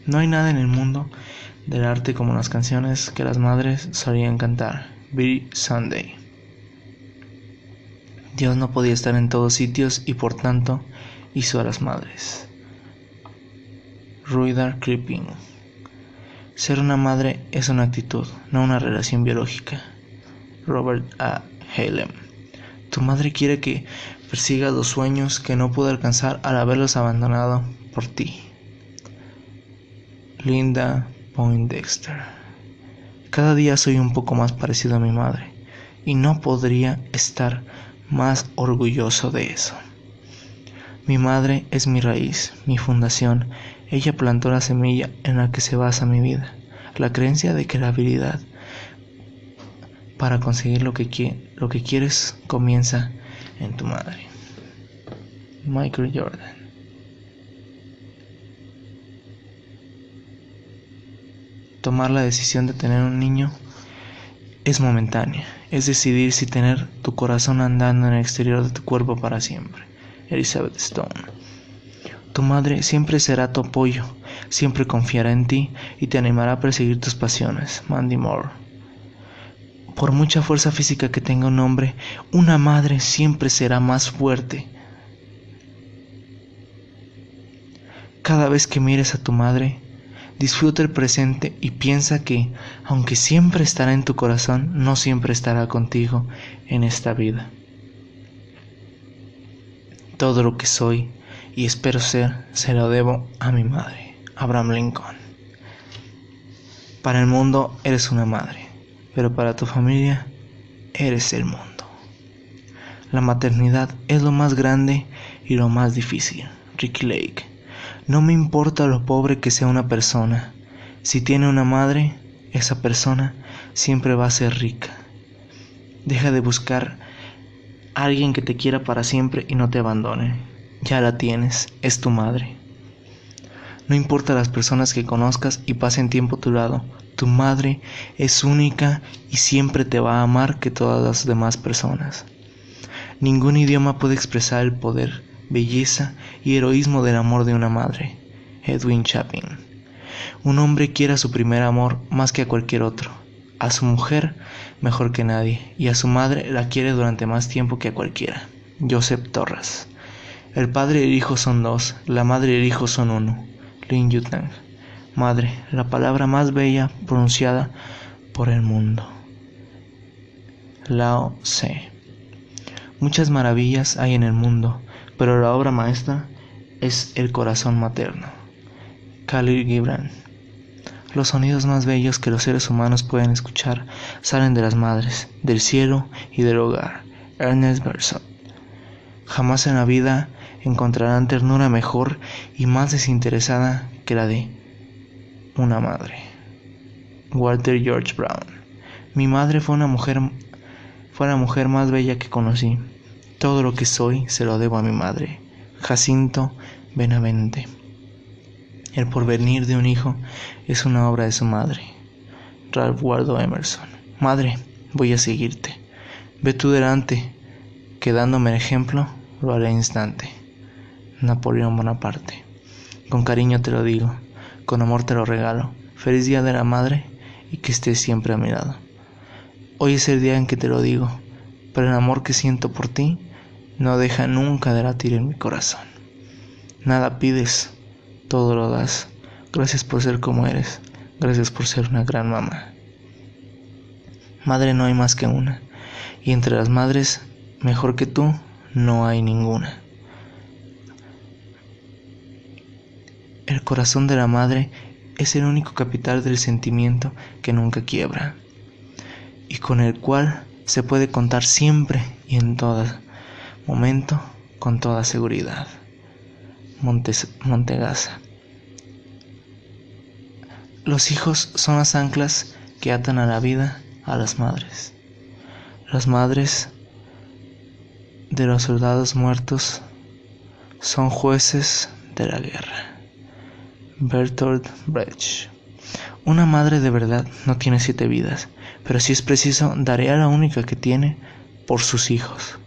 No 0.06 0.18
hay 0.18 0.26
nada 0.26 0.50
en 0.50 0.58
el 0.58 0.66
mundo 0.66 1.08
del 1.66 1.84
arte 1.84 2.14
como 2.14 2.34
las 2.34 2.48
canciones 2.48 3.10
que 3.10 3.24
las 3.24 3.38
madres 3.38 3.88
solían 3.92 4.38
cantar. 4.38 4.94
Billy 5.12 5.48
Sunday. 5.52 6.14
Dios 8.36 8.56
no 8.56 8.70
podía 8.70 8.92
estar 8.92 9.14
en 9.14 9.28
todos 9.28 9.54
sitios 9.54 10.02
y 10.04 10.14
por 10.14 10.34
tanto 10.34 10.82
hizo 11.34 11.58
a 11.58 11.64
las 11.64 11.80
madres. 11.80 12.48
Ruidar 14.24 14.78
Creeping. 14.78 15.26
Ser 16.54 16.80
una 16.80 16.96
madre 16.96 17.40
es 17.52 17.68
una 17.68 17.84
actitud, 17.84 18.26
no 18.50 18.62
una 18.62 18.78
relación 18.78 19.24
biológica. 19.24 19.82
Robert 20.66 21.04
A. 21.18 21.42
Halem. 21.76 22.08
Tu 22.90 23.00
madre 23.00 23.32
quiere 23.32 23.60
que 23.60 23.86
persigas 24.30 24.72
los 24.72 24.88
sueños 24.88 25.40
que 25.40 25.56
no 25.56 25.70
pudo 25.72 25.90
alcanzar 25.90 26.40
al 26.42 26.56
haberlos 26.56 26.96
abandonado 26.96 27.62
por 27.94 28.06
ti. 28.06 28.40
Linda 30.44 31.08
Poindexter. 31.36 32.16
Cada 33.28 33.54
día 33.54 33.76
soy 33.76 33.98
un 33.98 34.14
poco 34.14 34.34
más 34.34 34.54
parecido 34.54 34.96
a 34.96 35.00
mi 35.00 35.12
madre 35.12 35.52
y 36.06 36.14
no 36.14 36.40
podría 36.40 36.98
estar 37.12 37.62
más 38.08 38.50
orgulloso 38.54 39.30
de 39.30 39.52
eso. 39.52 39.74
Mi 41.06 41.18
madre 41.18 41.66
es 41.70 41.86
mi 41.86 42.00
raíz, 42.00 42.54
mi 42.64 42.78
fundación. 42.78 43.50
Ella 43.90 44.16
plantó 44.16 44.50
la 44.50 44.62
semilla 44.62 45.10
en 45.24 45.36
la 45.36 45.50
que 45.50 45.60
se 45.60 45.76
basa 45.76 46.06
mi 46.06 46.20
vida. 46.20 46.56
La 46.96 47.12
creencia 47.12 47.52
de 47.52 47.66
que 47.66 47.78
la 47.78 47.88
habilidad 47.88 48.40
para 50.16 50.40
conseguir 50.40 50.82
lo 50.82 50.94
que, 50.94 51.10
quieres 51.10 52.34
comienza 52.46 53.12
en 53.60 53.76
tu 53.76 53.84
madre. 53.84 54.26
Michael 55.66 56.12
Jordan. 56.14 56.55
Tomar 61.86 62.10
la 62.10 62.22
decisión 62.22 62.66
de 62.66 62.72
tener 62.72 63.00
un 63.00 63.20
niño 63.20 63.52
es 64.64 64.80
momentánea, 64.80 65.46
es 65.70 65.86
decidir 65.86 66.32
si 66.32 66.44
tener 66.44 66.88
tu 67.02 67.14
corazón 67.14 67.60
andando 67.60 68.08
en 68.08 68.14
el 68.14 68.20
exterior 68.20 68.64
de 68.64 68.70
tu 68.70 68.82
cuerpo 68.82 69.14
para 69.14 69.40
siempre. 69.40 69.84
Elizabeth 70.28 70.74
Stone. 70.78 71.14
Tu 72.32 72.42
madre 72.42 72.82
siempre 72.82 73.20
será 73.20 73.52
tu 73.52 73.60
apoyo, 73.60 74.04
siempre 74.48 74.88
confiará 74.88 75.30
en 75.30 75.46
ti 75.46 75.70
y 76.00 76.08
te 76.08 76.18
animará 76.18 76.54
a 76.54 76.60
perseguir 76.60 76.98
tus 76.98 77.14
pasiones. 77.14 77.84
Mandy 77.86 78.16
Moore. 78.16 78.48
Por 79.94 80.10
mucha 80.10 80.42
fuerza 80.42 80.72
física 80.72 81.12
que 81.12 81.20
tenga 81.20 81.46
un 81.46 81.60
hombre, 81.60 81.94
una 82.32 82.58
madre 82.58 82.98
siempre 82.98 83.48
será 83.48 83.78
más 83.78 84.10
fuerte. 84.10 84.66
Cada 88.22 88.48
vez 88.48 88.66
que 88.66 88.80
mires 88.80 89.14
a 89.14 89.22
tu 89.22 89.30
madre, 89.30 89.85
disfruta 90.38 90.82
el 90.82 90.90
presente 90.90 91.56
y 91.60 91.72
piensa 91.72 92.22
que, 92.22 92.52
aunque 92.84 93.16
siempre 93.16 93.64
estará 93.64 93.92
en 93.92 94.04
tu 94.04 94.16
corazón, 94.16 94.72
no 94.74 94.96
siempre 94.96 95.32
estará 95.32 95.68
contigo 95.68 96.26
en 96.66 96.84
esta 96.84 97.14
vida. 97.14 97.50
Todo 100.16 100.42
lo 100.42 100.56
que 100.56 100.66
soy 100.66 101.10
y 101.54 101.64
espero 101.64 102.00
ser 102.00 102.46
se 102.52 102.74
lo 102.74 102.88
debo 102.88 103.28
a 103.40 103.52
mi 103.52 103.64
madre, 103.64 104.16
Abraham 104.36 104.72
Lincoln. 104.72 105.16
Para 107.02 107.20
el 107.20 107.26
mundo 107.26 107.78
eres 107.84 108.10
una 108.10 108.26
madre, 108.26 108.66
pero 109.14 109.34
para 109.34 109.56
tu 109.56 109.66
familia 109.66 110.26
eres 110.92 111.32
el 111.32 111.44
mundo. 111.44 111.84
La 113.12 113.20
maternidad 113.20 113.94
es 114.08 114.22
lo 114.22 114.32
más 114.32 114.54
grande 114.54 115.06
y 115.44 115.54
lo 115.54 115.68
más 115.68 115.94
difícil. 115.94 116.44
Ricky 116.76 117.06
Lake. 117.06 117.55
No 118.06 118.22
me 118.22 118.32
importa 118.32 118.86
lo 118.86 119.04
pobre 119.04 119.40
que 119.40 119.50
sea 119.50 119.66
una 119.66 119.88
persona. 119.88 120.54
Si 121.02 121.20
tiene 121.20 121.48
una 121.48 121.64
madre, 121.64 122.18
esa 122.50 122.82
persona 122.82 123.36
siempre 123.74 124.14
va 124.14 124.26
a 124.26 124.30
ser 124.30 124.58
rica. 124.58 124.88
Deja 126.04 126.30
de 126.30 126.40
buscar 126.40 126.98
a 127.94 128.04
alguien 128.04 128.32
que 128.32 128.42
te 128.42 128.56
quiera 128.56 128.84
para 128.84 129.04
siempre 129.04 129.44
y 129.48 129.54
no 129.54 129.70
te 129.70 129.78
abandone. 129.78 130.40
Ya 130.80 131.00
la 131.00 131.18
tienes, 131.18 131.68
es 131.82 132.00
tu 132.00 132.10
madre. 132.10 132.56
No 133.88 133.94
importa 133.94 134.34
las 134.34 134.48
personas 134.48 134.94
que 134.94 135.04
conozcas 135.04 135.62
y 135.66 135.74
pasen 135.74 136.10
tiempo 136.10 136.36
a 136.36 136.40
tu 136.40 136.50
lado, 136.50 136.84
tu 137.14 137.26
madre 137.26 137.80
es 138.18 138.44
única 138.44 139.02
y 139.30 139.36
siempre 139.36 139.84
te 139.84 140.00
va 140.00 140.20
a 140.20 140.22
amar 140.22 140.58
que 140.58 140.70
todas 140.70 141.02
las 141.02 141.26
demás 141.26 141.56
personas. 141.56 142.26
Ningún 143.20 143.56
idioma 143.56 143.98
puede 143.98 144.14
expresar 144.14 144.62
el 144.62 144.74
poder 144.74 145.25
belleza 145.50 146.14
y 146.44 146.56
heroísmo 146.56 147.02
del 147.02 147.16
amor 147.16 147.44
de 147.44 147.54
una 147.54 147.68
madre. 147.68 148.16
Edwin 148.64 149.04
Chapin. 149.04 149.44
Un 150.42 150.58
hombre 150.58 150.92
quiere 150.92 151.14
a 151.14 151.18
su 151.18 151.30
primer 151.30 151.62
amor 151.62 151.98
más 152.10 152.32
que 152.32 152.42
a 152.42 152.48
cualquier 152.48 152.82
otro, 152.82 153.10
a 153.58 153.70
su 153.70 153.84
mujer 153.84 154.34
mejor 154.80 155.12
que 155.12 155.24
nadie, 155.24 155.74
y 155.78 155.88
a 155.88 155.94
su 155.94 156.08
madre 156.08 156.50
la 156.50 156.68
quiere 156.68 156.92
durante 156.92 157.26
más 157.26 157.48
tiempo 157.48 157.78
que 157.78 157.88
a 157.88 157.94
cualquiera. 157.94 158.48
Joseph 158.80 159.30
Torres. 159.30 159.88
El 160.54 160.70
padre 160.70 161.00
y 161.00 161.04
el 161.04 161.14
hijo 161.14 161.36
son 161.36 161.62
dos, 161.62 161.96
la 162.06 162.24
madre 162.24 162.52
y 162.52 162.56
el 162.56 162.64
hijo 162.64 162.86
son 162.86 163.10
uno. 163.10 163.46
Lin 163.88 164.10
Yutang. 164.10 164.50
Madre, 165.14 165.50
la 165.70 165.84
palabra 165.84 166.26
más 166.26 166.52
bella 166.52 166.90
pronunciada 167.06 167.70
por 168.32 168.48
el 168.48 168.62
mundo. 168.62 169.08
Lao 170.88 171.36
Tse. 171.42 171.90
Muchas 173.00 173.30
maravillas 173.30 173.96
hay 173.96 174.14
en 174.14 174.22
el 174.22 174.32
mundo, 174.32 174.80
pero 175.18 175.40
la 175.40 175.52
obra 175.52 175.70
maestra 175.70 176.28
es 176.80 177.12
el 177.16 177.32
corazón 177.32 177.78
materno. 177.78 178.26
Khalil 179.26 179.66
Gibran. 179.66 180.10
Los 181.14 181.28
sonidos 181.28 181.66
más 181.66 181.86
bellos 181.86 182.18
que 182.18 182.30
los 182.30 182.42
seres 182.42 182.68
humanos 182.68 183.02
pueden 183.02 183.30
escuchar 183.30 183.86
salen 184.20 184.54
de 184.54 184.62
las 184.62 184.74
madres, 184.74 185.28
del 185.42 185.60
cielo 185.60 186.08
y 186.30 186.42
del 186.42 186.58
hogar. 186.58 187.02
Ernest 187.38 187.84
Bersot. 187.84 188.22
Jamás 189.26 189.66
en 189.66 189.74
la 189.74 189.84
vida 189.84 190.28
encontrarán 190.62 191.28
ternura 191.28 191.68
mejor 191.68 192.18
y 192.54 192.66
más 192.66 192.92
desinteresada 192.92 193.88
que 194.04 194.14
la 194.14 194.26
de 194.26 194.50
una 195.56 195.80
madre. 195.80 196.16
Walter 197.32 197.82
George 197.82 198.14
Brown. 198.14 198.62
Mi 199.14 199.26
madre 199.26 199.60
fue 199.60 199.74
una 199.74 199.86
mujer 199.86 200.20
fue 201.12 201.26
la 201.26 201.36
mujer 201.36 201.68
más 201.68 201.90
bella 201.90 202.18
que 202.18 202.28
conocí. 202.28 202.78
Todo 203.38 203.62
lo 203.62 203.74
que 203.74 203.84
soy 203.84 204.24
se 204.28 204.46
lo 204.46 204.58
debo 204.58 204.78
a 204.78 204.82
mi 204.82 204.92
madre, 204.92 205.40
Jacinto 205.80 206.52
Benavente. 206.94 207.66
El 208.94 209.08
porvenir 209.08 209.66
de 209.66 209.76
un 209.76 209.84
hijo 209.84 210.16
es 210.66 210.86
una 210.86 211.10
obra 211.10 211.24
de 211.24 211.32
su 211.32 211.44
madre, 211.44 211.82
Ralph 212.72 213.02
Waldo 213.02 213.38
Emerson. 213.38 213.88
Madre, 214.20 214.56
voy 214.94 215.12
a 215.12 215.18
seguirte. 215.18 215.78
Ve 216.40 216.54
tú 216.54 216.70
delante, 216.70 217.30
que 218.00 218.14
dándome 218.14 218.50
el 218.50 218.56
ejemplo, 218.56 219.06
lo 219.42 219.52
haré 219.52 219.70
instante. 219.70 220.30
Napoleón 221.20 221.76
Bonaparte. 221.76 222.42
Con 223.10 223.22
cariño 223.22 223.60
te 223.60 223.70
lo 223.70 223.82
digo, 223.82 224.14
con 224.64 224.80
amor 224.80 225.04
te 225.04 225.12
lo 225.12 225.26
regalo. 225.26 225.72
Feliz 225.94 226.24
día 226.24 226.42
de 226.42 226.54
la 226.54 226.64
madre 226.64 227.04
y 227.52 227.58
que 227.58 227.72
estés 227.72 228.00
siempre 228.00 228.32
a 228.32 228.38
mi 228.38 228.48
lado. 228.48 228.76
Hoy 229.76 229.94
es 229.94 230.08
el 230.08 230.22
día 230.22 230.38
en 230.38 230.46
que 230.46 230.56
te 230.56 230.68
lo 230.68 230.80
digo, 230.80 231.10
pero 231.74 231.88
el 231.88 231.94
amor 231.94 232.22
que 232.22 232.32
siento 232.32 232.72
por 232.72 232.88
ti 232.88 233.18
no 233.78 233.98
deja 233.98 234.26
nunca 234.26 234.74
de 234.74 234.82
latir 234.82 235.12
en 235.12 235.28
mi 235.28 235.34
corazón. 235.34 235.82
Nada 236.84 237.18
pides, 237.18 237.70
todo 238.28 238.54
lo 238.54 238.70
das. 238.70 239.08
Gracias 239.52 239.84
por 239.84 240.02
ser 240.02 240.20
como 240.20 240.46
eres, 240.46 240.80
gracias 241.20 241.50
por 241.50 241.66
ser 241.66 241.88
una 241.88 242.04
gran 242.04 242.30
mamá. 242.30 242.72
Madre 244.44 244.74
no 244.74 244.84
hay 244.84 244.94
más 244.94 245.16
que 245.16 245.26
una, 245.26 245.60
y 246.22 246.32
entre 246.32 246.56
las 246.56 246.68
madres, 246.68 247.22
mejor 247.60 247.96
que 247.96 248.06
tú, 248.06 248.34
no 248.74 249.06
hay 249.06 249.22
ninguna. 249.22 249.80
El 253.46 253.62
corazón 253.62 254.06
de 254.06 254.16
la 254.16 254.26
madre 254.26 254.70
es 255.18 255.34
el 255.36 255.44
único 255.44 255.72
capital 255.74 256.22
del 256.22 256.38
sentimiento 256.38 257.12
que 257.42 257.52
nunca 257.52 257.82
quiebra, 257.82 258.36
y 259.48 259.58
con 259.58 259.80
el 259.80 259.98
cual 259.98 260.44
se 260.66 260.82
puede 260.82 261.08
contar 261.08 261.44
siempre 261.44 262.02
y 262.28 262.36
en 262.36 262.56
todas 262.56 262.96
momento 263.66 264.20
con 264.58 264.80
toda 264.80 265.04
seguridad. 265.04 265.66
Montes, 266.80 267.28
Montegasa. 267.44 268.20
Los 270.84 271.10
hijos 271.10 271.50
son 271.54 271.76
las 271.76 271.94
anclas 271.94 272.54
que 272.80 272.92
atan 272.92 273.18
a 273.18 273.26
la 273.26 273.40
vida 273.40 273.80
a 274.04 274.16
las 274.16 274.38
madres. 274.38 274.94
Las 275.92 276.06
madres 276.06 276.68
de 278.30 278.46
los 278.46 278.64
soldados 278.64 279.16
muertos 279.16 279.82
son 280.80 281.10
jueces 281.10 281.88
de 282.14 282.26
la 282.26 282.38
guerra. 282.38 282.98
Bertolt 283.98 284.68
Brecht. 284.86 285.48
Una 286.24 286.44
madre 286.44 286.80
de 286.80 286.90
verdad 286.90 287.26
no 287.46 287.56
tiene 287.56 287.80
siete 287.80 288.06
vidas, 288.08 288.48
pero 288.84 289.00
si 289.00 289.12
es 289.12 289.22
preciso, 289.22 289.74
daría 289.76 290.16
la 290.16 290.28
única 290.28 290.62
que 290.64 290.76
tiene 290.76 291.16
por 291.66 291.80
sus 291.80 292.10
hijos. 292.10 292.58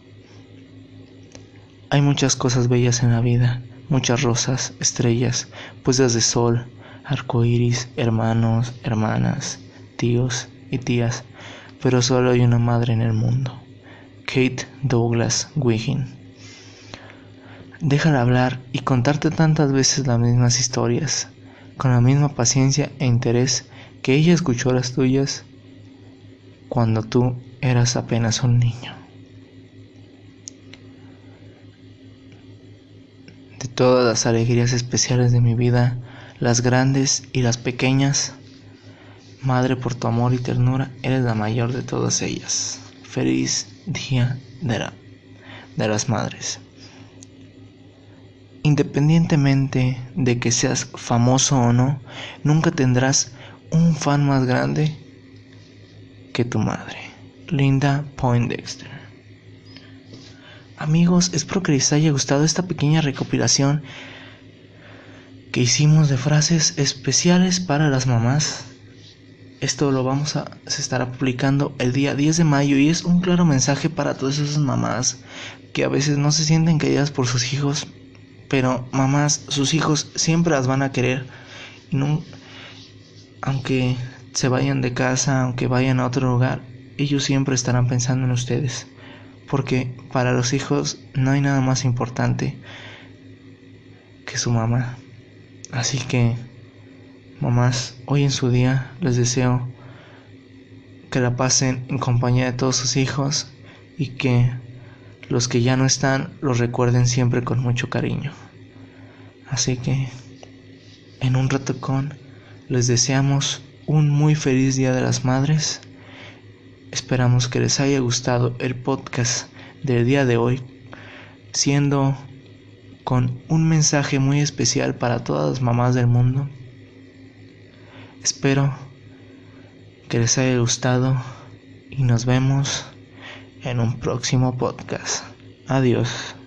Hay 1.92 2.02
muchas 2.04 2.36
cosas 2.36 2.68
bellas 2.68 3.02
en 3.02 3.12
la 3.12 3.20
vida, 3.20 3.64
muchas 3.90 4.22
rosas, 4.22 4.74
estrellas, 4.80 5.48
puestas 5.84 6.14
de 6.14 6.22
sol, 6.22 6.68
arcoíris, 7.04 7.90
hermanos, 7.98 8.74
hermanas, 8.84 9.60
tíos 9.98 10.50
y 10.70 10.78
tías, 10.78 11.24
pero 11.82 12.04
solo 12.04 12.30
hay 12.30 12.42
una 12.42 12.60
madre 12.60 12.94
en 12.94 13.02
el 13.02 13.14
mundo. 13.14 13.60
Kate 14.28 14.68
Douglas 14.84 15.50
Wiggin. 15.56 16.06
Déjala 17.82 18.22
hablar 18.22 18.60
y 18.72 18.80
contarte 18.80 19.32
tantas 19.32 19.72
veces 19.72 20.06
las 20.06 20.20
mismas 20.20 20.60
historias, 20.60 21.30
con 21.78 21.90
la 21.90 22.02
misma 22.02 22.30
paciencia 22.36 22.92
e 23.00 23.08
interés 23.08 23.66
que 24.04 24.14
ella 24.14 24.36
escuchó 24.36 24.74
las 24.74 24.94
tuyas 24.94 25.44
cuando 26.68 27.02
tú 27.02 27.36
eras 27.62 27.96
apenas 27.96 28.44
un 28.44 28.60
niño. 28.60 28.99
Todas 33.80 34.04
las 34.04 34.26
alegrías 34.26 34.74
especiales 34.74 35.32
de 35.32 35.40
mi 35.40 35.56
vida, 35.56 35.98
las 36.42 36.60
grandes 36.60 37.24
y 37.32 37.44
las 37.44 37.58
pequeñas. 37.58 38.34
Madre, 39.42 39.78
por 39.78 39.96
tu 39.96 40.06
amor 40.08 40.34
y 40.34 40.38
ternura, 40.38 40.92
eres 41.02 41.24
la 41.24 41.34
mayor 41.34 41.72
de 41.72 41.82
todas 41.82 42.22
ellas. 42.22 42.82
Feliz 43.04 43.70
Día 43.86 44.38
de, 44.60 44.86
de 45.78 45.88
las 45.88 46.10
Madres. 46.10 46.60
Independientemente 48.64 49.98
de 50.14 50.40
que 50.40 50.52
seas 50.52 50.84
famoso 50.96 51.58
o 51.58 51.72
no, 51.72 52.02
nunca 52.44 52.72
tendrás 52.72 53.32
un 53.72 53.96
fan 53.96 54.28
más 54.28 54.44
grande 54.44 54.94
que 56.34 56.44
tu 56.44 56.60
madre. 56.60 56.98
Linda 57.48 58.04
Poindexter. 58.18 58.99
Amigos, 60.80 61.32
espero 61.34 61.62
que 61.62 61.74
les 61.74 61.92
haya 61.92 62.10
gustado 62.10 62.46
esta 62.46 62.66
pequeña 62.66 63.02
recopilación 63.02 63.84
que 65.52 65.60
hicimos 65.60 66.08
de 66.08 66.16
frases 66.16 66.76
especiales 66.78 67.60
para 67.60 67.90
las 67.90 68.08
mamás 68.08 68.64
Esto 69.60 69.92
lo 69.92 70.06
vamos 70.06 70.38
a 70.38 70.58
se 70.68 70.82
estará 70.82 71.12
publicando 71.12 71.76
el 71.80 71.92
día 71.92 72.16
10 72.16 72.38
de 72.38 72.44
mayo 72.46 72.78
y 72.78 72.88
es 72.88 73.04
un 73.04 73.20
claro 73.20 73.44
mensaje 73.44 73.90
para 73.90 74.14
todas 74.14 74.40
esas 74.40 74.60
mamás 74.60 75.20
que 75.74 75.84
a 75.84 75.90
veces 75.90 76.18
no 76.18 76.32
se 76.32 76.46
sienten 76.46 76.80
queridas 76.80 77.12
por 77.12 77.28
sus 77.28 77.52
hijos, 77.52 77.88
pero 78.48 78.88
mamás, 78.94 79.42
sus 79.50 79.74
hijos 79.74 80.10
siempre 80.16 80.54
las 80.54 80.66
van 80.66 80.82
a 80.82 80.94
querer. 80.94 81.28
No, 81.92 82.24
aunque 83.42 83.98
se 84.34 84.48
vayan 84.48 84.80
de 84.80 84.94
casa, 84.94 85.42
aunque 85.42 85.68
vayan 85.68 86.00
a 86.00 86.06
otro 86.06 86.32
lugar, 86.32 86.62
ellos 86.98 87.26
siempre 87.26 87.54
estarán 87.54 87.90
pensando 87.90 88.26
en 88.26 88.32
ustedes. 88.32 88.88
Porque 89.50 89.92
para 90.12 90.32
los 90.32 90.54
hijos 90.54 91.00
no 91.14 91.32
hay 91.32 91.42
nada 91.42 91.62
más 91.62 91.86
importante 91.86 92.58
que 94.26 94.38
su 94.38 94.52
mamá. 94.52 94.98
Así 95.72 95.98
que, 95.98 96.36
mamás, 97.42 97.98
hoy 98.06 98.24
en 98.24 98.32
su 98.32 98.50
día 98.50 98.92
les 99.02 99.18
deseo 99.18 99.68
que 101.10 101.20
la 101.20 101.36
pasen 101.36 101.86
en 101.90 101.98
compañía 101.98 102.46
de 102.46 102.54
todos 102.54 102.76
sus 102.76 102.96
hijos 102.96 103.52
y 103.98 104.10
que 104.10 104.52
los 105.30 105.48
que 105.48 105.62
ya 105.62 105.78
no 105.78 105.86
están 105.86 106.34
los 106.42 106.60
recuerden 106.60 107.08
siempre 107.08 107.44
con 107.44 107.60
mucho 107.60 107.90
cariño. 107.90 108.32
Así 109.50 109.78
que, 109.78 110.10
en 111.22 111.36
un 111.36 111.50
rato 111.50 111.80
con, 111.80 112.14
les 112.68 112.88
deseamos 112.88 113.64
un 113.88 114.10
muy 114.10 114.36
feliz 114.36 114.76
Día 114.76 114.94
de 114.94 115.02
las 115.02 115.26
Madres. 115.26 115.82
Esperamos 116.92 117.48
que 117.48 117.60
les 117.60 117.80
haya 117.80 118.00
gustado 118.00 118.56
el 118.60 118.76
podcast 118.76 119.48
del 119.84 120.06
día 120.06 120.26
de 120.26 120.38
hoy, 120.38 120.62
siendo 121.54 122.18
con 123.04 123.42
un 123.48 123.68
mensaje 123.68 124.20
muy 124.20 124.40
especial 124.40 124.96
para 124.96 125.24
todas 125.24 125.50
las 125.50 125.62
mamás 125.62 125.96
del 125.96 126.08
mundo. 126.08 126.50
Espero 128.24 128.74
que 130.10 130.20
les 130.20 130.38
haya 130.38 130.58
gustado 130.58 131.22
y 131.92 132.04
nos 132.04 132.26
vemos 132.26 132.86
en 133.64 133.80
un 133.80 134.00
próximo 134.00 134.58
podcast. 134.58 135.24
Adiós. 135.68 136.39